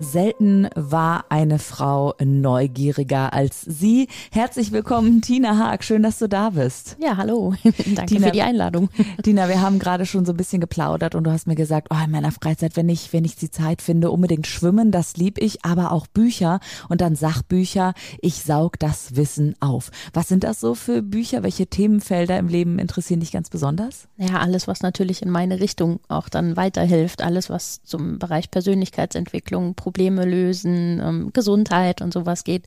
[0.00, 4.06] Selten war eine Frau neugieriger als sie.
[4.30, 5.82] Herzlich willkommen, Tina Haag.
[5.82, 6.96] Schön, dass du da bist.
[7.00, 7.54] Ja, hallo.
[7.64, 8.90] Danke Tina, für die Einladung.
[9.24, 11.96] Tina, wir haben gerade schon so ein bisschen geplaudert und du hast mir gesagt, oh,
[12.04, 15.64] in meiner Freizeit, wenn ich, wenn ich die Zeit finde, unbedingt schwimmen, das lieb ich,
[15.64, 17.92] aber auch Bücher und dann Sachbücher.
[18.20, 19.90] Ich saug das Wissen auf.
[20.12, 21.42] Was sind das so für Bücher?
[21.42, 24.06] Welche Themenfelder im Leben interessieren dich ganz besonders?
[24.16, 27.20] Ja, alles, was natürlich in meine Richtung auch dann weiterhilft.
[27.20, 32.66] Alles, was zum Bereich Persönlichkeitsentwicklung, Probleme lösen, ähm, Gesundheit und sowas geht.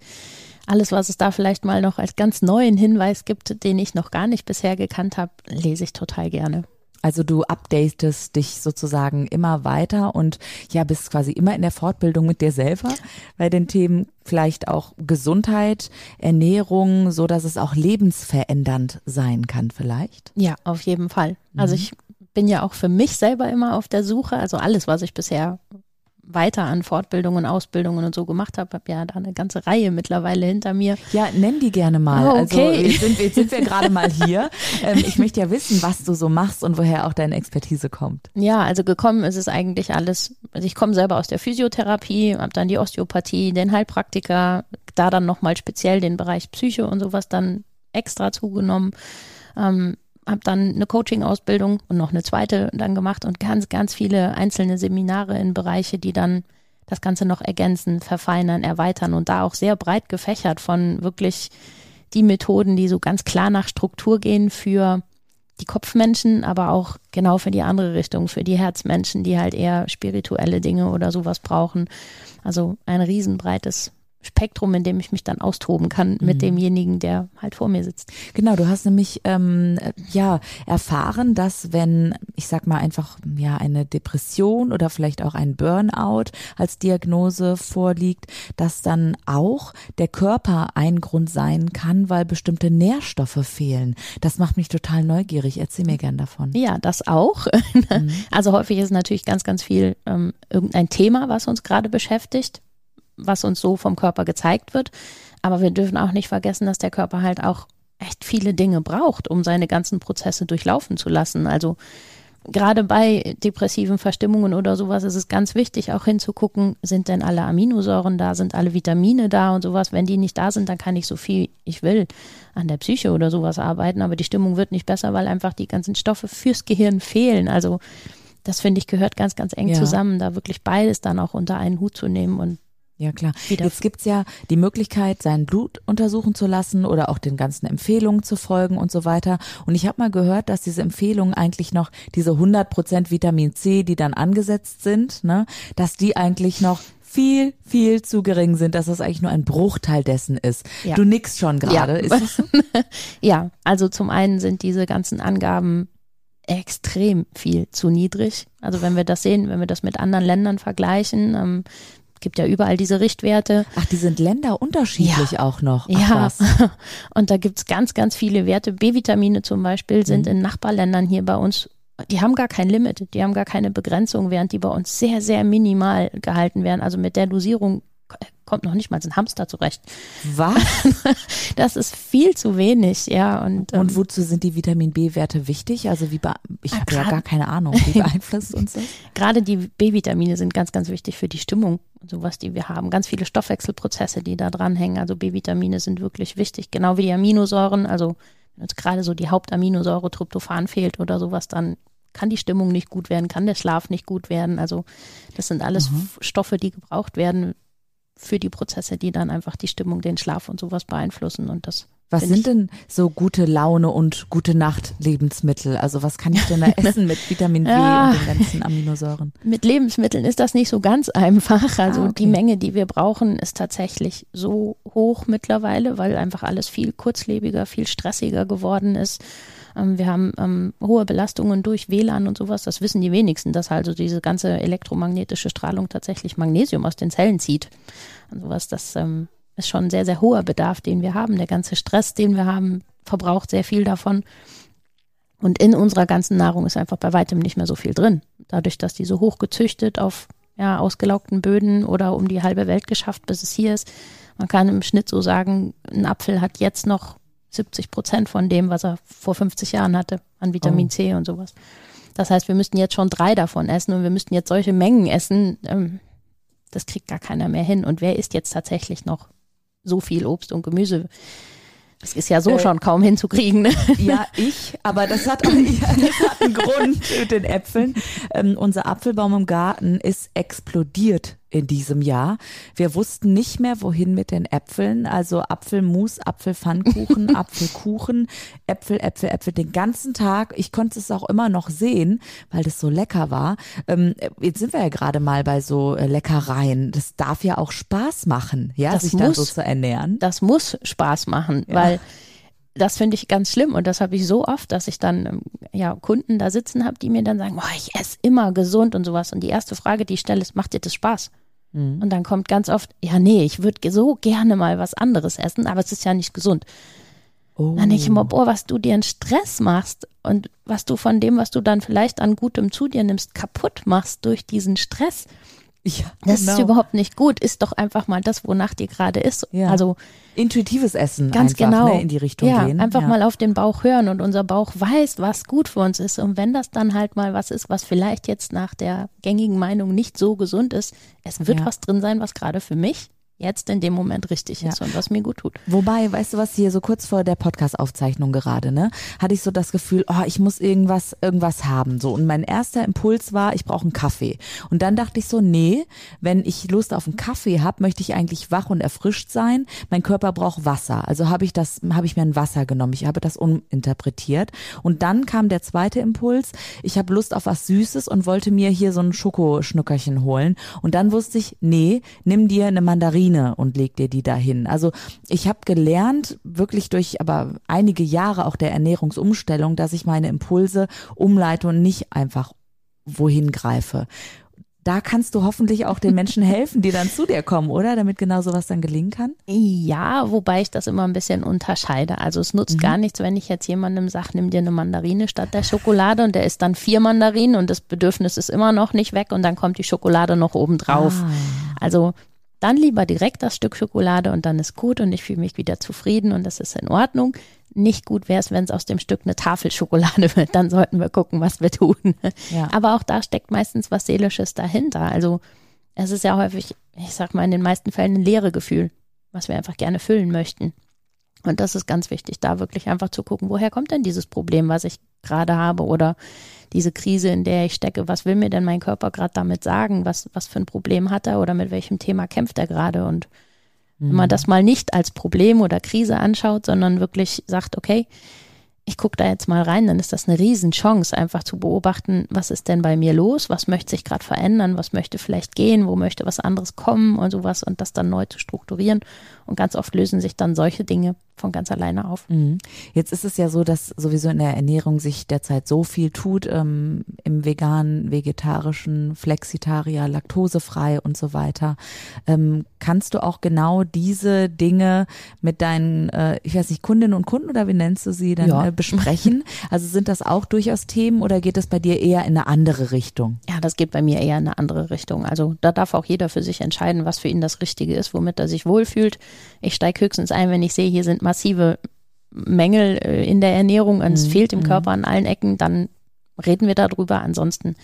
[0.65, 4.09] Alles, was es da vielleicht mal noch als ganz neuen Hinweis gibt, den ich noch
[4.09, 6.63] gar nicht bisher gekannt habe, lese ich total gerne.
[7.03, 10.39] Also du updatest dich sozusagen immer weiter und
[10.71, 12.93] ja, bist quasi immer in der Fortbildung mit dir selber
[13.37, 20.31] bei den Themen vielleicht auch Gesundheit, Ernährung, so dass es auch lebensverändernd sein kann vielleicht.
[20.35, 21.37] Ja, auf jeden Fall.
[21.55, 21.81] Also mhm.
[21.81, 21.91] ich
[22.33, 24.37] bin ja auch für mich selber immer auf der Suche.
[24.37, 25.59] Also alles, was ich bisher
[26.33, 28.71] weiter an Fortbildungen, Ausbildungen und so gemacht habe.
[28.73, 30.97] Habe ja da eine ganze Reihe mittlerweile hinter mir.
[31.11, 32.27] Ja, nenn die gerne mal.
[32.27, 32.67] Oh, okay.
[32.67, 34.49] Also jetzt sind, jetzt sind wir gerade mal hier.
[34.83, 38.29] Ähm, ich möchte ja wissen, was du so machst und woher auch deine Expertise kommt.
[38.33, 40.35] Ja, also gekommen ist es eigentlich alles.
[40.51, 44.65] Also ich komme selber aus der Physiotherapie, habe dann die Osteopathie, den Heilpraktiker,
[44.95, 47.63] da dann nochmal speziell den Bereich Psyche und sowas dann
[47.93, 48.91] extra zugenommen.
[49.57, 54.35] Ähm, habe dann eine Coaching-Ausbildung und noch eine zweite dann gemacht und ganz, ganz viele
[54.35, 56.43] einzelne Seminare in Bereiche, die dann
[56.85, 61.49] das Ganze noch ergänzen, verfeinern, erweitern und da auch sehr breit gefächert von wirklich
[62.13, 65.01] die Methoden, die so ganz klar nach Struktur gehen für
[65.61, 69.87] die Kopfmenschen, aber auch genau für die andere Richtung, für die Herzmenschen, die halt eher
[69.87, 71.87] spirituelle Dinge oder sowas brauchen.
[72.43, 76.39] Also ein riesenbreites Spektrum, in dem ich mich dann austoben kann mit mhm.
[76.39, 78.11] demjenigen, der halt vor mir sitzt.
[78.33, 79.77] Genau, du hast nämlich ähm,
[80.11, 85.55] ja erfahren, dass wenn ich sag mal einfach ja eine Depression oder vielleicht auch ein
[85.55, 92.71] Burnout als Diagnose vorliegt, dass dann auch der Körper ein Grund sein kann, weil bestimmte
[92.71, 93.95] Nährstoffe fehlen.
[94.21, 95.59] Das macht mich total neugierig.
[95.59, 96.51] Erzähl mir gern davon.
[96.53, 97.47] Ja, das auch.
[97.73, 98.09] Mhm.
[98.31, 102.61] Also häufig ist natürlich ganz, ganz viel ähm, irgendein Thema, was uns gerade beschäftigt
[103.21, 104.91] was uns so vom Körper gezeigt wird.
[105.41, 107.67] Aber wir dürfen auch nicht vergessen, dass der Körper halt auch
[107.99, 111.47] echt viele Dinge braucht, um seine ganzen Prozesse durchlaufen zu lassen.
[111.47, 111.77] Also
[112.45, 117.43] gerade bei depressiven Verstimmungen oder sowas ist es ganz wichtig, auch hinzugucken, sind denn alle
[117.43, 119.91] Aminosäuren da, sind alle Vitamine da und sowas.
[119.91, 122.07] Wenn die nicht da sind, dann kann ich so viel ich will
[122.55, 125.67] an der Psyche oder sowas arbeiten, aber die Stimmung wird nicht besser, weil einfach die
[125.67, 127.47] ganzen Stoffe fürs Gehirn fehlen.
[127.47, 127.79] Also
[128.43, 129.75] das finde ich gehört ganz, ganz eng ja.
[129.75, 132.57] zusammen, da wirklich beides dann auch unter einen Hut zu nehmen und
[133.01, 133.33] ja, klar.
[133.49, 138.21] Jetzt gibt's ja die Möglichkeit, sein Blut untersuchen zu lassen oder auch den ganzen Empfehlungen
[138.21, 139.39] zu folgen und so weiter.
[139.65, 143.81] Und ich habe mal gehört, dass diese Empfehlungen eigentlich noch diese 100 Prozent Vitamin C,
[143.81, 148.85] die dann angesetzt sind, ne, dass die eigentlich noch viel, viel zu gering sind, dass
[148.85, 150.69] das eigentlich nur ein Bruchteil dessen ist.
[150.83, 150.93] Ja.
[150.93, 152.07] Du nickst schon gerade.
[152.07, 152.19] Ja.
[152.19, 152.43] So?
[153.21, 155.89] ja, also zum einen sind diese ganzen Angaben
[156.45, 158.45] extrem viel zu niedrig.
[158.61, 161.63] Also wenn wir das sehen, wenn wir das mit anderen Ländern vergleichen, ähm,
[162.21, 163.65] gibt ja überall diese Richtwerte.
[163.75, 165.39] Ach, die sind länderunterschiedlich ja.
[165.39, 165.89] auch noch.
[165.93, 166.71] Ach, ja,
[167.15, 168.71] und da gibt's ganz, ganz viele Werte.
[168.71, 170.31] B-Vitamine zum Beispiel sind mhm.
[170.31, 171.69] in Nachbarländern hier bei uns,
[172.09, 175.21] die haben gar kein Limit, die haben gar keine Begrenzung, während die bei uns sehr,
[175.21, 176.81] sehr minimal gehalten werden.
[176.81, 177.83] Also mit der Dosierung
[178.51, 179.81] kommt noch nicht mal ein Hamster zurecht.
[180.35, 180.55] Was?
[181.55, 183.43] Das ist viel zu wenig, ja.
[183.43, 185.89] Und, und ähm, wozu sind die Vitamin B-Werte wichtig?
[185.89, 186.19] Also wie
[186.63, 188.83] ich habe ja gar keine Ahnung, wie beeinflusst uns das?
[189.13, 192.89] Gerade die B-Vitamine sind ganz, ganz wichtig für die Stimmung, sowas, die wir haben.
[192.89, 194.97] Ganz viele Stoffwechselprozesse, die da dranhängen.
[194.97, 197.85] Also B-Vitamine sind wirklich wichtig, genau wie die Aminosäuren.
[197.85, 198.15] Also
[198.55, 201.77] wenn uns gerade so die Hauptaminosäure Tryptophan fehlt oder sowas, dann
[202.13, 204.59] kann die Stimmung nicht gut werden, kann der Schlaf nicht gut werden.
[204.59, 204.83] Also
[205.35, 206.09] das sind alles mhm.
[206.19, 207.55] Stoffe, die gebraucht werden
[208.21, 211.49] für die Prozesse, die dann einfach die Stimmung, den Schlaf und sowas beeinflussen.
[211.49, 215.77] Und das Was sind denn so gute Laune und gute Nacht Lebensmittel?
[215.77, 219.33] Also was kann ich denn da essen mit Vitamin W ja, und den ganzen Aminosäuren?
[219.43, 221.79] Mit Lebensmitteln ist das nicht so ganz einfach.
[221.79, 222.13] Also ah, okay.
[222.17, 227.65] die Menge, die wir brauchen, ist tatsächlich so hoch mittlerweile, weil einfach alles viel kurzlebiger,
[227.65, 229.23] viel stressiger geworden ist.
[229.75, 232.63] Ähm, wir haben ähm, hohe Belastungen durch WLAN und sowas.
[232.63, 237.39] Das wissen die wenigsten, dass also diese ganze elektromagnetische Strahlung tatsächlich Magnesium aus den Zellen
[237.39, 237.69] zieht.
[238.31, 241.37] Und sowas, das ähm, ist schon ein sehr, sehr hoher Bedarf, den wir haben.
[241.37, 244.23] Der ganze Stress, den wir haben, verbraucht sehr viel davon.
[245.39, 248.21] Und in unserer ganzen Nahrung ist einfach bei weitem nicht mehr so viel drin.
[248.47, 250.27] Dadurch, dass die so hoch gezüchtet auf
[250.57, 253.91] ja, ausgelaugten Böden oder um die halbe Welt geschafft, bis es hier ist.
[254.37, 257.17] Man kann im Schnitt so sagen, ein Apfel hat jetzt noch
[257.49, 260.89] 70 Prozent von dem, was er vor 50 Jahren hatte, an Vitamin oh.
[260.89, 261.53] C und sowas.
[262.13, 265.07] Das heißt, wir müssten jetzt schon drei davon essen und wir müssten jetzt solche Mengen
[265.07, 265.57] essen.
[265.65, 265.99] Ähm,
[266.69, 267.83] das kriegt gar keiner mehr hin.
[267.83, 269.29] Und wer isst jetzt tatsächlich noch
[269.83, 271.07] so viel Obst und Gemüse.
[271.99, 273.61] Das ist ja so äh, schon kaum hinzukriegen.
[273.61, 273.71] Ne?
[273.99, 277.95] Ja, ich, aber das hat auch ja, das hat einen Grund mit den Äpfeln.
[278.33, 282.37] Ähm, unser Apfelbaum im Garten ist explodiert in diesem Jahr.
[282.75, 285.05] Wir wussten nicht mehr, wohin mit den Äpfeln.
[285.05, 288.27] Also Apfelmus, Apfelpfannkuchen, Apfelkuchen,
[288.67, 290.53] Äpfel, Äpfel, Äpfel den ganzen Tag.
[290.55, 293.57] Ich konnte es auch immer noch sehen, weil das so lecker war.
[293.87, 296.91] Ähm, jetzt sind wir ja gerade mal bei so äh, Leckereien.
[296.91, 300.17] Das darf ja auch Spaß machen, ja, das sich muss, dann so zu ernähren.
[300.19, 301.75] Das muss Spaß machen, ja.
[301.75, 301.99] weil
[302.73, 305.41] das finde ich ganz schlimm und das habe ich so oft, dass ich dann ähm,
[305.73, 309.03] ja Kunden da sitzen habe, die mir dann sagen, oh, ich esse immer gesund und
[309.05, 309.33] sowas.
[309.33, 311.31] Und die erste Frage, die ich stelle, ist, macht dir das Spaß?
[311.73, 312.01] Mhm.
[312.01, 315.67] Und dann kommt ganz oft, ja, nee, ich würde so gerne mal was anderes essen,
[315.67, 316.65] aber es ist ja nicht gesund.
[317.55, 317.75] Oh.
[317.75, 321.19] Dann denke ich immer, boah, was du dir einen Stress machst und was du von
[321.19, 325.25] dem, was du dann vielleicht an Gutem zu dir nimmst, kaputt machst durch diesen Stress.
[325.83, 326.53] Ja, das genau.
[326.53, 327.39] ist überhaupt nicht gut.
[327.39, 329.47] Ist doch einfach mal das, wonach dir gerade ist.
[329.51, 329.69] Ja.
[329.69, 329.95] Also
[330.35, 332.79] intuitives Essen ganz einfach, genau ne, in die Richtung ja, gehen.
[332.79, 333.07] Einfach ja.
[333.07, 336.19] mal auf den Bauch hören und unser Bauch weiß, was gut für uns ist.
[336.19, 339.95] Und wenn das dann halt mal was ist, was vielleicht jetzt nach der gängigen Meinung
[339.95, 340.93] nicht so gesund ist,
[341.23, 343.09] es wird was drin sein, was gerade für mich
[343.41, 344.85] jetzt in dem Moment richtig ist ja.
[344.85, 345.53] und was mir gut tut.
[345.67, 349.51] Wobei, weißt du was, hier so kurz vor der Podcast-Aufzeichnung gerade, ne, hatte ich so
[349.51, 352.13] das Gefühl, oh, ich muss irgendwas, irgendwas haben, so.
[352.13, 354.37] Und mein erster Impuls war, ich brauche einen Kaffee.
[354.69, 355.85] Und dann dachte ich so, nee,
[356.19, 359.65] wenn ich Lust auf einen Kaffee habe, möchte ich eigentlich wach und erfrischt sein.
[359.89, 361.07] Mein Körper braucht Wasser.
[361.07, 362.93] Also habe ich das, habe ich mir ein Wasser genommen.
[362.93, 364.51] Ich habe das uminterpretiert.
[364.83, 366.51] Und dann kam der zweite Impuls,
[366.83, 370.55] ich habe Lust auf was Süßes und wollte mir hier so ein Schokoschnückerchen holen.
[370.81, 374.67] Und dann wusste ich, nee, nimm dir eine Mandarine Vitamine und leg dir die dahin.
[374.67, 374.91] Also
[375.27, 380.87] ich habe gelernt, wirklich durch aber einige Jahre auch der Ernährungsumstellung, dass ich meine Impulse
[381.15, 382.53] umleite und nicht einfach
[383.05, 384.07] wohin greife.
[384.83, 387.95] Da kannst du hoffentlich auch den Menschen helfen, die dann zu dir kommen, oder?
[387.95, 389.33] Damit genau sowas dann gelingen kann?
[389.45, 392.17] Ja, wobei ich das immer ein bisschen unterscheide.
[392.17, 392.79] Also es nutzt mhm.
[392.79, 396.33] gar nichts, wenn ich jetzt jemandem sage, nimm dir eine Mandarine statt der Schokolade und
[396.33, 399.55] der isst dann vier Mandarinen und das Bedürfnis ist immer noch nicht weg und dann
[399.55, 401.13] kommt die Schokolade noch oben drauf.
[401.23, 401.29] Ah.
[401.79, 402.13] Also
[402.61, 405.79] dann lieber direkt das Stück Schokolade und dann ist gut und ich fühle mich wieder
[405.79, 407.35] zufrieden und das ist in Ordnung.
[407.73, 410.55] Nicht gut wäre es, wenn es aus dem Stück eine Tafel Schokolade wird.
[410.55, 411.95] Dann sollten wir gucken, was wir tun.
[412.51, 412.69] Ja.
[412.71, 415.01] Aber auch da steckt meistens was Seelisches dahinter.
[415.01, 415.41] Also
[415.95, 418.91] es ist ja häufig, ich sag mal, in den meisten Fällen ein leere Gefühl,
[419.31, 420.73] was wir einfach gerne füllen möchten.
[421.43, 424.69] Und das ist ganz wichtig, da wirklich einfach zu gucken, woher kommt denn dieses Problem,
[424.69, 426.15] was ich gerade habe oder
[426.73, 430.05] diese Krise, in der ich stecke, was will mir denn mein Körper gerade damit sagen?
[430.05, 433.05] Was, was für ein Problem hat er oder mit welchem Thema kämpft er gerade?
[433.05, 433.27] Und
[433.99, 434.09] mhm.
[434.09, 434.29] wenn man mhm.
[434.29, 438.07] das mal nicht als Problem oder Krise anschaut, sondern wirklich sagt, okay,
[438.85, 442.49] ich gucke da jetzt mal rein, dann ist das eine Riesenchance, einfach zu beobachten, was
[442.51, 445.95] ist denn bei mir los, was möchte sich gerade verändern, was möchte vielleicht gehen, wo
[445.95, 449.01] möchte was anderes kommen und sowas und das dann neu zu strukturieren.
[449.45, 452.29] Und ganz oft lösen sich dann solche Dinge von ganz alleine auf.
[452.29, 452.57] Mhm.
[452.93, 456.47] Jetzt ist es ja so, dass sowieso in der Ernährung sich derzeit so viel tut,
[456.47, 461.75] ähm, im veganen, vegetarischen, Flexitarier, laktosefrei und so weiter.
[462.27, 465.07] Ähm, kannst du auch genau diese Dinge
[465.41, 468.49] mit deinen, äh, ich weiß nicht, Kundinnen und Kunden oder wie nennst du sie dann
[468.49, 468.67] ja.
[468.67, 469.43] äh, besprechen?
[469.69, 472.91] Also sind das auch durchaus Themen oder geht es bei dir eher in eine andere
[472.91, 473.39] Richtung?
[473.49, 475.25] Ja, das geht bei mir eher in eine andere Richtung.
[475.25, 478.39] Also da darf auch jeder für sich entscheiden, was für ihn das Richtige ist, womit
[478.39, 479.17] er sich wohlfühlt.
[479.61, 481.79] Ich steige höchstens ein, wenn ich sehe, hier sind massive
[482.31, 484.31] Mängel äh, in der Ernährung und es mhm.
[484.31, 484.63] fehlt im mhm.
[484.63, 485.89] Körper an allen Ecken, dann
[486.45, 487.21] reden wir darüber.
[487.21, 487.75] Ansonsten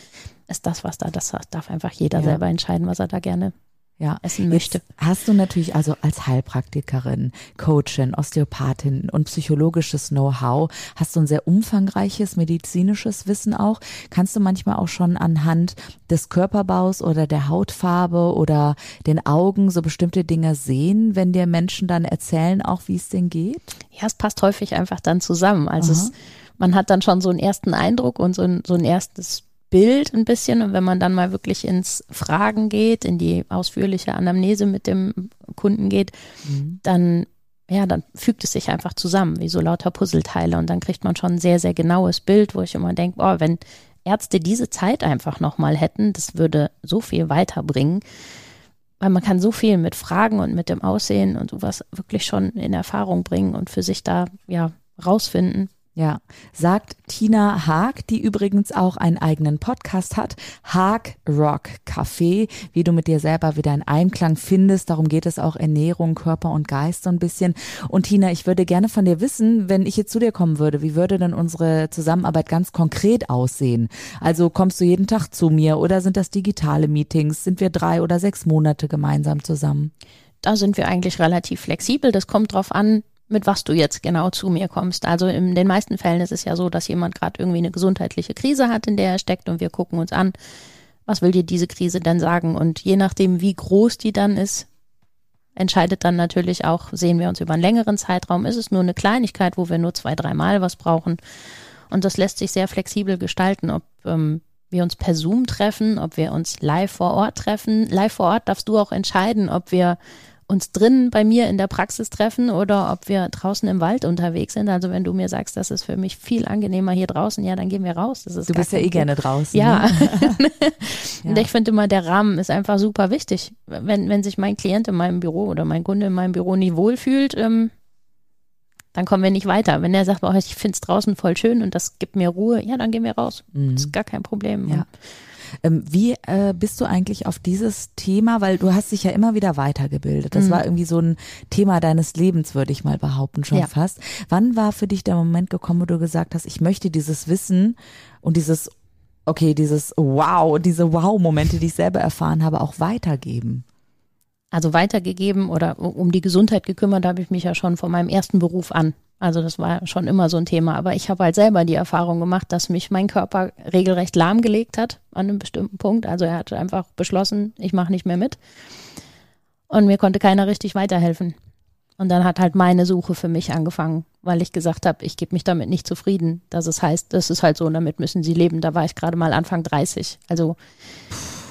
[0.47, 2.25] ist das, was da, das darf einfach jeder ja.
[2.25, 3.53] selber entscheiden, was er da gerne
[3.99, 4.17] ja.
[4.21, 4.77] essen möchte.
[4.77, 11.27] Jetzt hast du natürlich also als Heilpraktikerin, Coachin, Osteopathin und psychologisches Know-how, hast du ein
[11.27, 13.79] sehr umfangreiches medizinisches Wissen auch.
[14.09, 15.75] Kannst du manchmal auch schon anhand
[16.09, 18.75] des Körperbaus oder der Hautfarbe oder
[19.05, 23.29] den Augen so bestimmte Dinge sehen, wenn dir Menschen dann erzählen, auch wie es denen
[23.29, 23.61] geht?
[23.91, 25.67] Ja, es passt häufig einfach dann zusammen.
[25.67, 26.11] Also es,
[26.57, 30.13] man hat dann schon so einen ersten Eindruck und so ein, so ein erstes Bild
[30.13, 30.61] ein bisschen.
[30.61, 35.29] Und wenn man dann mal wirklich ins Fragen geht, in die ausführliche Anamnese mit dem
[35.55, 36.11] Kunden geht,
[36.47, 36.79] mhm.
[36.83, 37.25] dann
[37.69, 40.57] ja, dann fügt es sich einfach zusammen, wie so lauter Puzzleteile.
[40.57, 43.35] Und dann kriegt man schon ein sehr, sehr genaues Bild, wo ich immer denke, oh,
[43.39, 43.57] wenn
[44.05, 47.99] Ärzte diese Zeit einfach nochmal hätten, das würde so viel weiterbringen.
[48.99, 52.51] Weil man kann so viel mit Fragen und mit dem Aussehen und sowas wirklich schon
[52.51, 54.71] in Erfahrung bringen und für sich da ja
[55.05, 56.21] rausfinden, ja,
[56.53, 62.91] sagt Tina Haag, die übrigens auch einen eigenen Podcast hat, Haag Rock Café, wie du
[62.91, 64.91] mit dir selber wieder in Einklang findest.
[64.91, 67.55] Darum geht es auch Ernährung, Körper und Geist so ein bisschen.
[67.89, 70.83] Und Tina, ich würde gerne von dir wissen, wenn ich jetzt zu dir kommen würde,
[70.83, 73.89] wie würde denn unsere Zusammenarbeit ganz konkret aussehen?
[74.21, 77.43] Also kommst du jeden Tag zu mir oder sind das digitale Meetings?
[77.43, 79.93] Sind wir drei oder sechs Monate gemeinsam zusammen?
[80.41, 82.11] Da sind wir eigentlich relativ flexibel.
[82.11, 85.05] Das kommt drauf an, mit was du jetzt genau zu mir kommst.
[85.05, 88.33] Also in den meisten Fällen ist es ja so, dass jemand gerade irgendwie eine gesundheitliche
[88.33, 90.33] Krise hat, in der er steckt und wir gucken uns an,
[91.05, 92.55] was will dir diese Krise denn sagen?
[92.55, 94.67] Und je nachdem, wie groß die dann ist,
[95.55, 98.93] entscheidet dann natürlich auch, sehen wir uns über einen längeren Zeitraum, ist es nur eine
[98.93, 101.17] Kleinigkeit, wo wir nur zwei, dreimal was brauchen.
[101.89, 106.17] Und das lässt sich sehr flexibel gestalten, ob ähm, wir uns per Zoom treffen, ob
[106.17, 107.87] wir uns live vor Ort treffen.
[107.87, 109.97] Live vor Ort darfst du auch entscheiden, ob wir
[110.47, 114.53] uns drinnen bei mir in der Praxis treffen oder ob wir draußen im Wald unterwegs
[114.53, 114.69] sind.
[114.69, 117.67] Also wenn du mir sagst, das ist für mich viel angenehmer hier draußen, ja, dann
[117.67, 118.23] gehen wir raus.
[118.23, 119.59] Das ist du bist ja eh gerne draußen.
[119.59, 119.89] Ja.
[120.39, 120.51] Ne?
[121.25, 123.51] Und ich finde immer, der Rahmen ist einfach super wichtig.
[123.65, 126.77] Wenn, wenn sich mein Klient in meinem Büro oder mein Kunde in meinem Büro nicht
[126.77, 127.69] wohlfühlt, ähm,
[128.93, 129.81] dann kommen wir nicht weiter.
[129.81, 132.63] Wenn er sagt, oh, ich finde es draußen voll schön und das gibt mir Ruhe,
[132.63, 133.43] ja, dann gehen wir raus.
[133.51, 133.75] Mhm.
[133.75, 134.69] Das ist gar kein Problem.
[134.69, 134.85] Ja.
[135.63, 139.33] Ähm, wie äh, bist du eigentlich auf dieses Thema, weil du hast dich ja immer
[139.33, 140.35] wieder weitergebildet.
[140.35, 140.49] Das mhm.
[140.49, 141.17] war irgendwie so ein
[141.49, 143.67] Thema deines Lebens, würde ich mal behaupten, schon ja.
[143.67, 143.99] fast.
[144.29, 147.75] Wann war für dich der Moment gekommen, wo du gesagt hast, ich möchte dieses Wissen
[148.21, 148.69] und dieses,
[149.25, 153.63] okay, dieses Wow, diese Wow-Momente, die ich selber erfahren habe, auch weitergeben?
[154.49, 158.39] Also weitergegeben oder um die Gesundheit gekümmert habe ich mich ja schon von meinem ersten
[158.39, 158.93] Beruf an.
[159.19, 160.75] Also das war schon immer so ein Thema.
[160.75, 164.99] Aber ich habe halt selber die Erfahrung gemacht, dass mich mein Körper regelrecht lahmgelegt hat
[165.11, 166.05] an einem bestimmten Punkt.
[166.05, 168.37] Also er hat einfach beschlossen, ich mache nicht mehr mit.
[169.67, 171.33] Und mir konnte keiner richtig weiterhelfen.
[171.97, 175.33] Und dann hat halt meine Suche für mich angefangen, weil ich gesagt habe, ich gebe
[175.33, 176.41] mich damit nicht zufrieden.
[176.51, 178.61] Dass es heißt, das ist halt so und damit müssen sie leben.
[178.61, 180.19] Da war ich gerade mal Anfang 30.
[180.29, 180.55] Also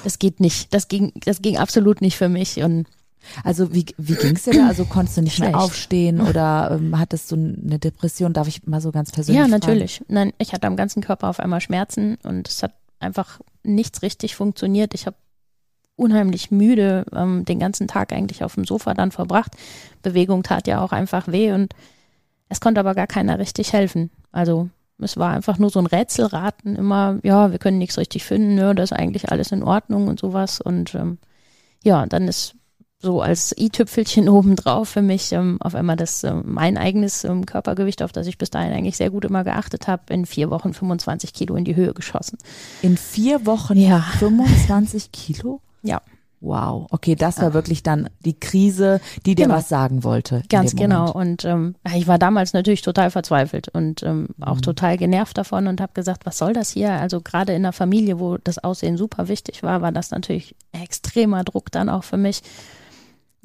[0.05, 0.73] das geht nicht.
[0.73, 2.63] Das ging, das ging absolut nicht für mich.
[2.63, 2.87] Und
[3.43, 4.67] also wie, wie ging es dir da?
[4.67, 5.53] Also konntest du nicht Schlecht.
[5.53, 8.33] mehr aufstehen oder ähm, hattest du eine Depression?
[8.33, 9.97] Darf ich mal so ganz persönlich Ja, natürlich.
[9.97, 10.13] Fragen?
[10.13, 14.35] Nein, ich hatte am ganzen Körper auf einmal Schmerzen und es hat einfach nichts richtig
[14.35, 14.93] funktioniert.
[14.93, 15.15] Ich habe
[15.95, 19.51] unheimlich müde ähm, den ganzen Tag eigentlich auf dem Sofa dann verbracht.
[20.03, 21.73] Bewegung tat ja auch einfach weh und
[22.49, 24.09] es konnte aber gar keiner richtig helfen.
[24.31, 24.69] Also
[24.99, 28.73] es war einfach nur so ein Rätselraten immer, ja, wir können nichts richtig finden, ja,
[28.73, 30.61] das ist eigentlich alles in Ordnung und sowas.
[30.61, 31.17] Und ähm,
[31.83, 32.55] ja, dann ist
[32.99, 38.01] so als i-Tüpfelchen obendrauf für mich ähm, auf einmal das ähm, mein eigenes ähm, Körpergewicht,
[38.01, 41.33] auf das ich bis dahin eigentlich sehr gut immer geachtet habe, in vier Wochen 25
[41.33, 42.37] Kilo in die Höhe geschossen.
[42.81, 44.01] In vier Wochen ja.
[44.19, 45.61] 25 Kilo?
[45.83, 46.01] Ja.
[46.39, 49.55] Wow, okay, das war wirklich dann die Krise, die dir genau.
[49.55, 50.43] was sagen wollte.
[50.49, 51.11] Ganz genau.
[51.11, 54.61] Und ähm, ich war damals natürlich total verzweifelt und ähm, auch mhm.
[54.61, 56.91] total genervt davon und habe gesagt, was soll das hier?
[56.91, 61.43] Also gerade in einer Familie, wo das Aussehen super wichtig war, war das natürlich extremer
[61.43, 62.43] Druck dann auch für mich.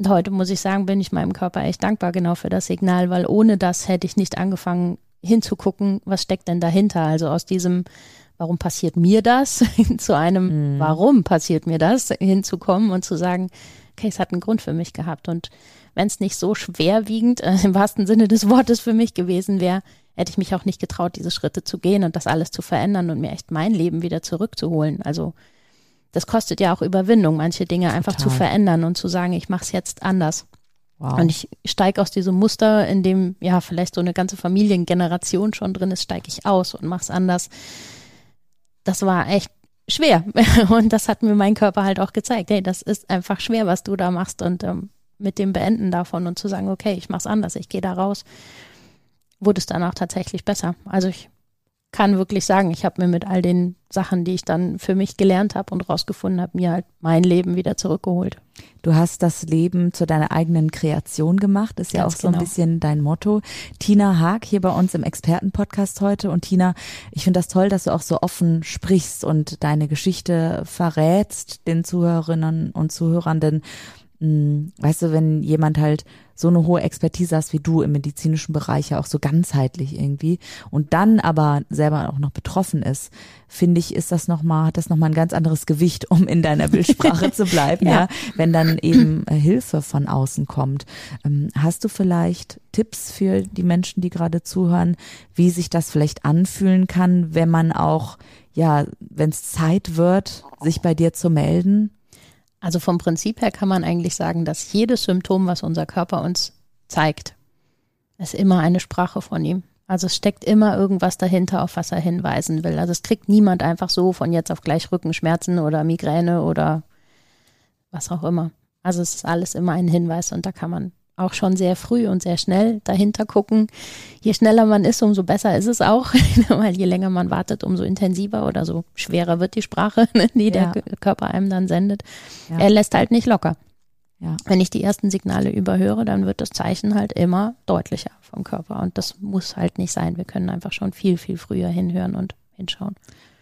[0.02, 3.08] Und heute muss ich sagen, bin ich meinem Körper echt dankbar genau für das Signal,
[3.08, 7.02] weil ohne das hätte ich nicht angefangen hinzugucken, was steckt denn dahinter.
[7.02, 7.84] Also aus diesem,
[8.36, 9.64] warum passiert mir das,
[9.98, 10.78] zu einem, mhm.
[10.80, 13.48] warum passiert mir das, hinzukommen und zu sagen,
[13.92, 15.28] okay, es hat einen Grund für mich gehabt.
[15.28, 15.50] Und
[15.94, 19.84] wenn es nicht so schwerwiegend, äh, im wahrsten Sinne des Wortes für mich gewesen wäre,
[20.16, 23.08] hätte ich mich auch nicht getraut, diese Schritte zu gehen und das alles zu verändern
[23.10, 25.00] und mir echt mein Leben wieder zurückzuholen.
[25.02, 25.32] Also
[26.12, 27.96] das kostet ja auch Überwindung, manche Dinge Total.
[27.96, 30.46] einfach zu verändern und zu sagen, ich mache es jetzt anders.
[30.98, 31.18] Wow.
[31.18, 35.74] Und ich steige aus diesem Muster, in dem ja vielleicht so eine ganze Familiengeneration schon
[35.74, 37.48] drin ist, steige ich aus und mache es anders.
[38.84, 39.50] Das war echt
[39.88, 40.24] schwer.
[40.70, 42.50] Und das hat mir mein Körper halt auch gezeigt.
[42.50, 44.42] Hey, das ist einfach schwer, was du da machst.
[44.42, 47.68] Und ähm, mit dem Beenden davon und zu sagen, okay, ich mache es anders, ich
[47.68, 48.24] gehe da raus,
[49.40, 50.74] wurde es dann auch tatsächlich besser.
[50.84, 51.30] Also ich
[51.92, 55.18] kann wirklich sagen, ich habe mir mit all den Sachen, die ich dann für mich
[55.18, 58.38] gelernt habe und rausgefunden habe, mir halt mein Leben wieder zurückgeholt.
[58.80, 62.38] Du hast das Leben zu deiner eigenen Kreation gemacht, ist ja Ganz auch so genau.
[62.38, 63.42] ein bisschen dein Motto.
[63.78, 66.30] Tina Haag hier bei uns im Expertenpodcast heute.
[66.30, 66.74] Und Tina,
[67.10, 71.84] ich finde das toll, dass du auch so offen sprichst und deine Geschichte verrätst den
[71.84, 73.40] Zuhörerinnen und Zuhörern,
[74.22, 76.04] hm, weißt du, wenn jemand halt
[76.36, 80.38] so eine hohe Expertise hast wie du im medizinischen Bereich, ja auch so ganzheitlich irgendwie
[80.70, 83.10] und dann aber selber auch noch betroffen ist,
[83.48, 86.68] finde ich, ist das nochmal, hat das nochmal ein ganz anderes Gewicht, um in deiner
[86.68, 87.92] Bildsprache zu bleiben, ja.
[87.92, 88.08] ja.
[88.36, 90.86] wenn dann eben äh, Hilfe von außen kommt.
[91.24, 94.96] Ähm, hast du vielleicht Tipps für die Menschen, die gerade zuhören,
[95.34, 98.18] wie sich das vielleicht anfühlen kann, wenn man auch,
[98.52, 101.90] ja, wenn es Zeit wird, sich bei dir zu melden?
[102.62, 106.52] Also vom Prinzip her kann man eigentlich sagen, dass jedes Symptom, was unser Körper uns
[106.86, 107.34] zeigt,
[108.18, 109.64] ist immer eine Sprache von ihm.
[109.88, 112.78] Also es steckt immer irgendwas dahinter, auf was er hinweisen will.
[112.78, 116.84] Also es kriegt niemand einfach so von jetzt auf gleich Rückenschmerzen oder Migräne oder
[117.90, 118.52] was auch immer.
[118.84, 122.08] Also es ist alles immer ein Hinweis und da kann man auch schon sehr früh
[122.08, 123.66] und sehr schnell dahinter gucken.
[124.20, 126.12] Je schneller man ist, umso besser ist es auch,
[126.48, 130.48] weil je länger man wartet, umso intensiver oder so schwerer wird die Sprache, ne, die
[130.48, 130.72] ja.
[130.72, 132.02] der Körper einem dann sendet.
[132.48, 132.58] Ja.
[132.58, 133.56] Er lässt halt nicht locker.
[134.20, 134.36] Ja.
[134.44, 138.80] Wenn ich die ersten Signale überhöre, dann wird das Zeichen halt immer deutlicher vom Körper
[138.80, 140.16] und das muss halt nicht sein.
[140.16, 142.94] Wir können einfach schon viel, viel früher hinhören und hinschauen.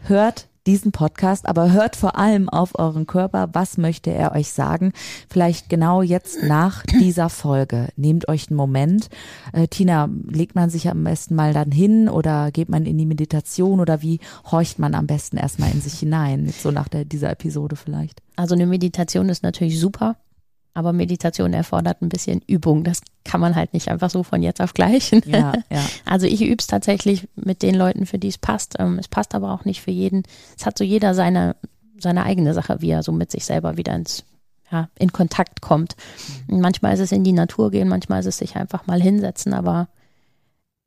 [0.04, 3.48] Hört diesen Podcast, aber hört vor allem auf euren Körper.
[3.52, 4.92] Was möchte er euch sagen?
[5.28, 7.88] Vielleicht genau jetzt nach dieser Folge.
[7.96, 9.08] Nehmt euch einen Moment.
[9.52, 13.06] Äh, Tina, legt man sich am besten mal dann hin oder geht man in die
[13.06, 16.48] Meditation oder wie horcht man am besten erstmal in sich hinein?
[16.48, 18.22] So nach der, dieser Episode vielleicht.
[18.36, 20.16] Also eine Meditation ist natürlich super.
[20.72, 22.84] Aber Meditation erfordert ein bisschen Übung.
[22.84, 25.12] Das kann man halt nicht einfach so von jetzt auf gleich.
[25.24, 25.84] Ja, ja.
[26.04, 28.74] Also ich übe es tatsächlich mit den Leuten, für die es passt.
[28.80, 30.24] Ähm, es passt aber auch nicht für jeden.
[30.58, 31.54] Es hat so jeder seine,
[31.96, 34.24] seine eigene Sache, wie er so mit sich selber wieder ins,
[34.72, 35.94] ja, in Kontakt kommt.
[36.48, 39.54] Und manchmal ist es in die Natur gehen, manchmal ist es sich einfach mal hinsetzen,
[39.54, 39.86] aber